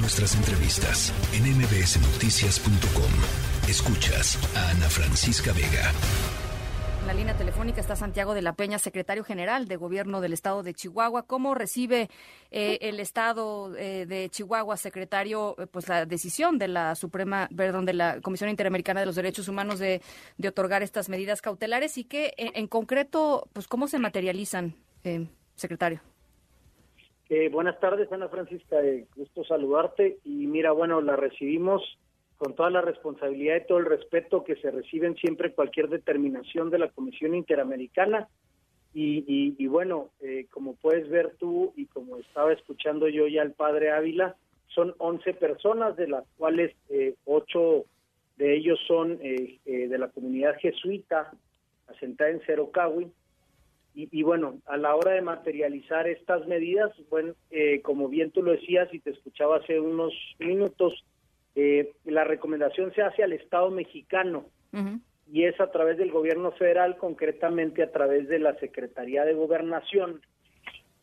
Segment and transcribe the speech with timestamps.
[0.00, 3.68] Nuestras entrevistas en mbsnoticias.com.
[3.68, 5.90] Escuchas a Ana Francisca Vega.
[7.00, 10.62] En la línea telefónica está Santiago de la Peña, secretario general de Gobierno del Estado
[10.62, 11.24] de Chihuahua.
[11.24, 12.10] ¿Cómo recibe
[12.52, 17.84] eh, el Estado eh, de Chihuahua, secretario, eh, pues la decisión de la Suprema, perdón,
[17.84, 20.00] de la Comisión Interamericana de los Derechos Humanos de,
[20.46, 24.76] otorgar estas medidas cautelares y que, en concreto, pues cómo se materializan,
[25.56, 26.02] secretario?
[27.30, 28.82] Eh, buenas tardes, Ana Francisca.
[28.82, 30.18] Eh, gusto saludarte.
[30.24, 31.82] Y mira, bueno, la recibimos
[32.38, 36.78] con toda la responsabilidad y todo el respeto que se reciben siempre cualquier determinación de
[36.78, 38.28] la Comisión Interamericana.
[38.94, 43.92] Y, bueno, eh, como puedes ver tú y como estaba escuchando yo ya al padre
[43.92, 44.34] Ávila,
[44.74, 47.84] son 11 personas, de las cuales eh, 8
[48.38, 51.30] de ellos son de la comunidad jesuita
[51.86, 53.12] asentada en Cerocahui
[54.00, 58.52] y, bueno, a la hora de materializar estas medidas, bueno, eh, como bien tú lo
[58.52, 61.04] decías y te escuchaba hace unos minutos,
[61.56, 64.46] eh, la recomendación se hace al Estado mexicano
[65.26, 70.20] y es a través del gobierno federal, concretamente a través de la Secretaría de Gobernación,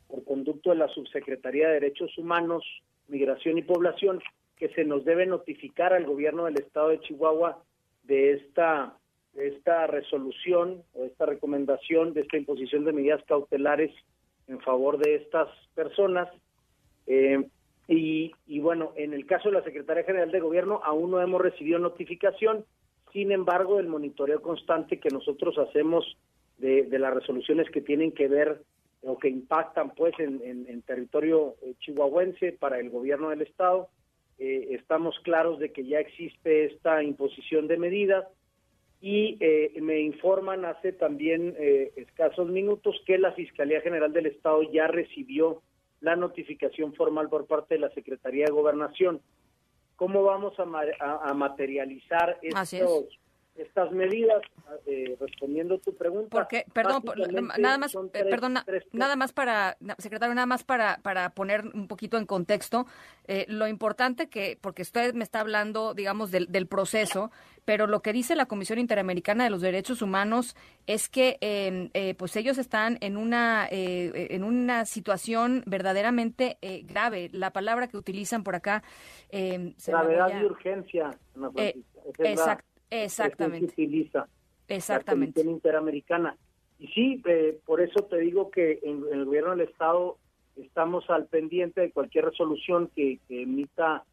[0.07, 2.63] por conducto de la Subsecretaría de Derechos Humanos,
[3.09, 4.21] Migración y Población,
[4.55, 7.61] que se nos debe notificar al gobierno del Estado de Chihuahua
[8.03, 8.97] de esta
[9.35, 13.91] esta resolución o esta recomendación de esta imposición de medidas cautelares
[14.47, 16.29] en favor de estas personas.
[17.07, 17.47] Eh,
[17.87, 21.77] y, bueno, en el caso de la Secretaría General de Gobierno aún no hemos recibido
[21.77, 22.65] notificación,
[23.13, 26.17] sin embargo, el monitoreo constante que nosotros hacemos
[26.57, 28.63] de, las resoluciones que tienen que ver
[29.03, 33.89] o que impactan pues en, territorio eh, chihuahuense para el gobierno del Estado,
[34.39, 38.25] eh, estamos claros de que ya existe esta imposición de medidas,
[39.05, 44.63] y eh, me informan hace también eh, escasos minutos que la Fiscalía General del Estado
[44.73, 45.61] ya recibió
[46.01, 49.21] la notificación formal por parte de la Secretaría de Gobernación.
[49.95, 53.19] ¿Cómo vamos a, materializar estos,
[53.57, 54.41] estas medidas,
[54.85, 56.29] eh, respondiendo tu pregunta.
[56.29, 57.03] Porque, perdón,
[57.57, 58.55] nada más, eh, perdón,
[58.91, 62.85] nada más para, secretario, nada más para, para poner un poquito en contexto
[63.27, 67.31] eh, lo importante que, porque usted me está hablando, digamos, del, del, proceso,
[67.63, 72.35] pero lo que dice la Comisión Interamericana de los Derechos Humanos es que, em, pues
[72.35, 77.29] ellos están en una, en una situación verdaderamente grave.
[77.31, 78.83] La palabra que utilizan por acá.
[79.29, 81.11] Em, Gravedad y urgencia.
[82.19, 82.74] exacto.
[82.89, 83.75] Exactamente.
[83.75, 84.27] Se utiliza
[84.67, 85.43] Exactamente.
[85.43, 86.37] La Interamericana.
[86.79, 90.17] Y sí, eh, por eso te digo que en, el gobierno del Estado
[90.55, 94.03] estamos al pendiente de cualquier resolución que, emita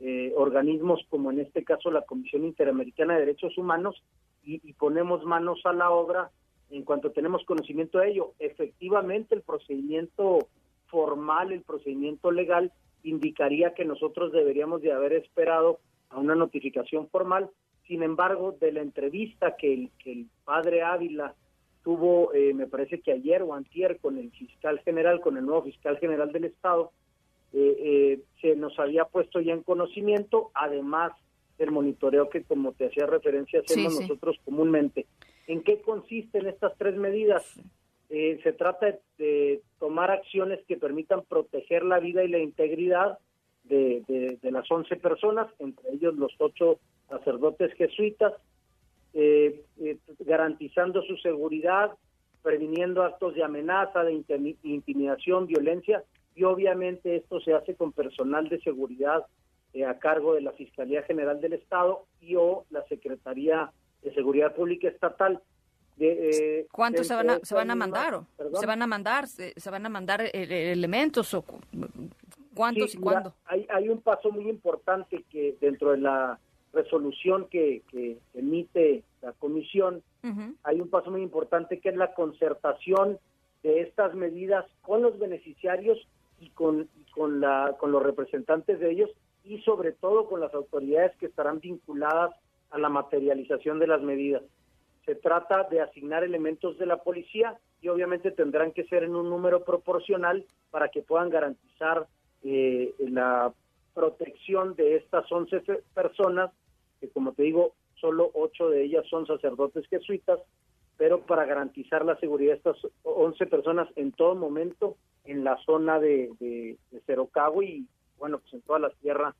[0.00, 4.02] eh, organismos como en este caso la Comisión Interamericana de Derechos Humanos
[4.44, 6.30] y, y, ponemos manos a la obra
[6.70, 8.34] en cuanto tenemos conocimiento de ello.
[8.38, 10.48] Efectivamente, el procedimiento
[10.86, 12.72] formal, el procedimiento legal
[13.04, 15.80] indicaría que nosotros deberíamos de haber esperado
[16.12, 17.50] a una notificación formal
[17.86, 21.34] sin embargo, de la entrevista que el, que el padre Ávila
[21.82, 25.64] tuvo, eh, me parece que ayer o antier, con el fiscal general, con el nuevo
[25.64, 26.92] fiscal general del Estado,
[27.52, 31.12] eh, eh, se nos había puesto ya en conocimiento, además
[31.58, 35.06] del monitoreo que, como te hacía referencia, hacemos nosotros comúnmente.
[35.48, 37.44] ¿En qué consisten estas tres medidas?
[38.08, 43.18] se trata de, tomar acciones que permitan proteger la vida y la integridad
[43.72, 46.78] de, de, de las 11 personas, entre ellos los ocho
[47.08, 48.34] sacerdotes jesuitas,
[49.14, 51.92] eh, eh, garantizando su seguridad,
[52.42, 54.22] previniendo actos de amenaza, de
[54.62, 59.24] intimidación, violencia, y obviamente esto se hace con personal de seguridad
[59.72, 63.72] eh, a cargo de la Fiscalía General del Estado y o la Secretaría
[64.02, 65.40] de Seguridad Pública Estatal.
[65.96, 68.14] De, ¿Cuántos se van a, se van a mandar?
[68.14, 69.28] O, ¿Se van a mandar?
[69.28, 71.32] ¿Se, van a mandar elementos?
[71.32, 71.44] o
[72.62, 73.34] ¿Cuántos y cuándo?
[73.46, 76.38] Hay, hay un paso muy importante que dentro de la
[76.72, 77.82] resolución que,
[78.34, 80.00] emite la comisión,
[80.62, 83.18] hay un paso muy importante que es la concertación
[83.64, 85.98] de estas medidas con los beneficiarios
[86.38, 89.10] y con, con, la, con los representantes de ellos
[89.42, 92.30] y sobre todo con las autoridades que estarán vinculadas
[92.70, 94.42] a la materialización de las medidas.
[95.04, 99.28] Se trata de asignar elementos de la policía y obviamente tendrán que ser en un
[99.28, 102.06] número proporcional para que puedan garantizar
[102.44, 103.52] eh, la
[103.94, 105.62] protección de estas 11
[105.94, 106.50] personas
[107.02, 110.38] que como te digo, solo ocho de ellas son sacerdotes jesuitas,
[110.96, 115.98] pero para garantizar la seguridad de estas 11 personas en todo momento en la zona
[115.98, 116.78] de, de,
[117.62, 117.86] y,
[118.18, 119.34] bueno, pues en toda la tierra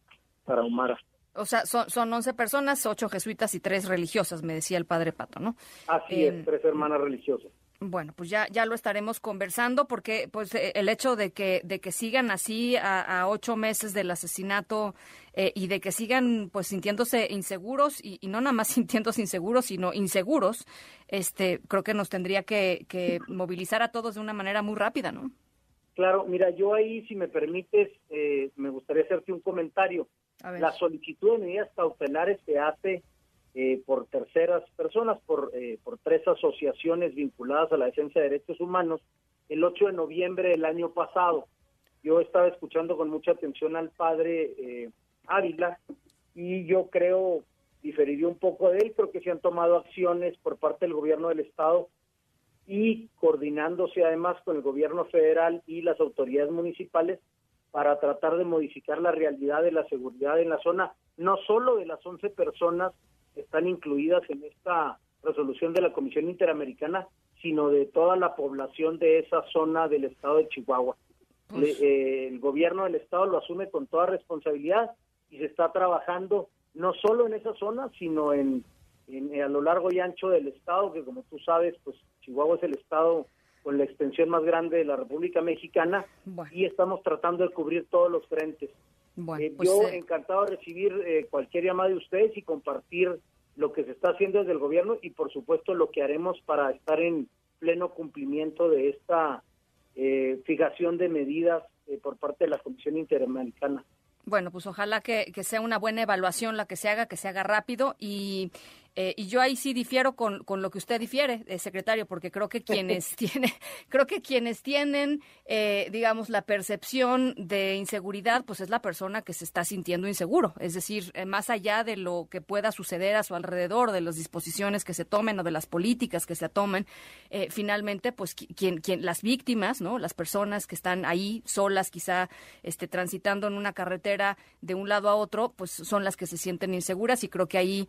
[0.45, 0.99] tarahumara.
[1.35, 5.13] O sea, son, son 11 personas, ocho jesuitas y tres religiosas, me decía el padre
[5.13, 5.55] Pato, ¿no?
[5.87, 7.53] Así es, tres hermanas religiosas.
[7.91, 11.81] Bueno, pues ya, ya lo estaremos conversando porque pues eh, el hecho de que, de
[11.81, 14.95] que sigan así a, ocho meses del asesinato
[15.35, 19.93] eh, y de que sigan pues sintiéndose inseguros y, no nada más sintiéndose inseguros, sino
[19.93, 20.65] inseguros,
[21.09, 25.11] este, creo que nos tendría que, que movilizar a todos de una manera muy rápida,
[25.11, 25.31] ¿no?
[25.95, 30.09] Claro, mira, yo ahí, si me permites, eh, me gustaría hacerte un comentario.
[30.59, 33.03] La solicitud de medidas cautelares se hace
[33.55, 38.59] eh, por terceras personas, por, eh, por tres asociaciones vinculadas a la defensa de derechos
[38.61, 39.03] humanos,
[39.51, 41.47] el 8 de noviembre del año pasado.
[42.03, 44.91] Yo estaba escuchando con mucha atención al padre eh,
[45.27, 45.79] Ávila
[46.35, 47.45] y yo creo,
[47.83, 51.29] diferiría un poco de él, creo que se han tomado acciones por parte del gobierno
[51.29, 51.89] del Estado
[52.67, 57.21] y coordinándose además con el gobierno federal y las autoridades municipales
[57.71, 61.87] para tratar de modificar la realidad de la seguridad en la zona, no solo de
[61.87, 62.93] las 11 personas
[63.37, 67.07] están incluidas en esta resolución de la Comisión Interamericana,
[67.41, 70.97] sino de toda la población de esa zona del estado de Chihuahua.
[71.49, 74.93] Pues eh, el gobierno del estado lo asume con toda responsabilidad
[75.31, 78.65] y se está trabajando no solo en esa zona, sino en,
[79.43, 82.75] a lo largo y ancho del estado, que como tú sabes, pues Chihuahua es el
[82.75, 83.27] estado
[83.63, 86.05] con la extensión más grande de la República Mexicana
[86.51, 88.71] y estamos tratando de cubrir todos los frentes.
[89.17, 93.21] Eh, pues, yo eh, encantado de recibir eh, cualquier llamada de ustedes y compartir
[93.57, 96.71] lo que se está haciendo desde el gobierno y por supuesto lo que haremos para
[96.71, 97.29] estar en
[97.59, 99.43] pleno cumplimiento de esta
[100.45, 101.63] fijación de medidas
[102.03, 103.85] por parte de la Comisión Interamericana.
[104.25, 107.29] Bueno, pues ojalá que, que, sea una buena evaluación la que se haga, que se
[107.29, 108.51] haga rápido y
[108.95, 112.31] eh, y yo ahí sí difiero con, con lo que usted difiere, eh, secretario, porque
[112.31, 113.55] creo que quienes tiene,
[113.89, 119.33] creo que quienes tienen, eh, digamos, la percepción de inseguridad, pues es la persona que
[119.33, 120.53] se está sintiendo inseguro.
[120.61, 124.85] Es decir, más allá de lo que pueda suceder a su alrededor, de las disposiciones
[124.85, 126.87] que se tomen o de las políticas que se tomen,
[127.51, 129.99] finalmente, pues quien, quien, las víctimas, ¿no?
[129.99, 132.29] Las personas que están ahí solas, quizá,
[132.63, 136.37] este, transitando en una carretera de un lado a otro, pues son las que se
[136.37, 137.89] sienten inseguras y creo que ahí,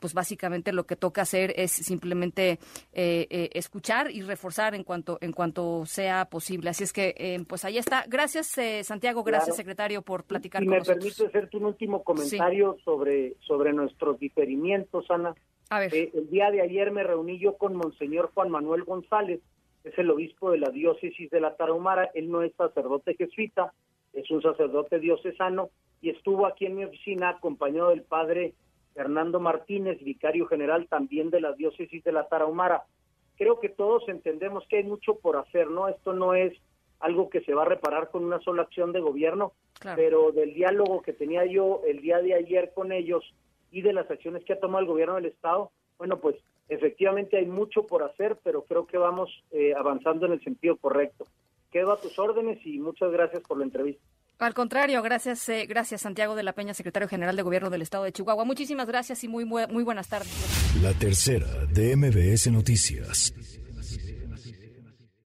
[0.00, 0.37] pues básicamente
[0.72, 2.58] lo que toca hacer es simplemente
[2.92, 6.70] eh, eh, escuchar y reforzar en cuanto en cuanto sea posible.
[6.70, 8.04] Así es que, eh, pues ahí está.
[8.08, 9.24] Gracias, Santiago.
[9.24, 10.96] Gracias, secretario, por platicar con nosotros.
[10.96, 15.34] Si me permite hacerte un último comentario sobre, sobre nuestros diferimientos, Ana.
[15.70, 15.92] A ver.
[15.92, 19.40] el día de ayer me reuní yo con Monseñor Juan Manuel González,
[19.84, 22.10] es el obispo de la diócesis de la Tarahumara.
[22.14, 23.74] Él no es sacerdote jesuita,
[24.12, 25.70] es un sacerdote diocesano
[26.00, 28.54] y estuvo aquí en mi oficina acompañado del padre
[28.98, 32.82] Fernando Martínez, vicario general también de la diócesis de la Tarahumara.
[33.36, 35.86] Creo que todos entendemos que hay mucho por hacer, ¿no?
[35.86, 36.52] Esto no es
[36.98, 39.52] algo que se va a reparar con una sola acción de gobierno,
[39.94, 43.22] pero del diálogo que tenía yo el día de ayer con ellos
[43.70, 46.34] y de las acciones que ha tomado el gobierno del Estado, bueno, pues
[46.68, 51.24] efectivamente hay mucho por hacer, pero creo que vamos eh, avanzando en el sentido correcto.
[51.70, 54.02] Quedo a tus órdenes y muchas gracias por la entrevista.
[54.38, 58.04] Al contrario, gracias, eh, gracias Santiago de la Peña, secretario general de Gobierno del Estado
[58.04, 58.44] de Chihuahua.
[58.44, 60.30] Muchísimas gracias y muy, muy buenas tardes.
[60.80, 63.34] La tercera de MBS Noticias.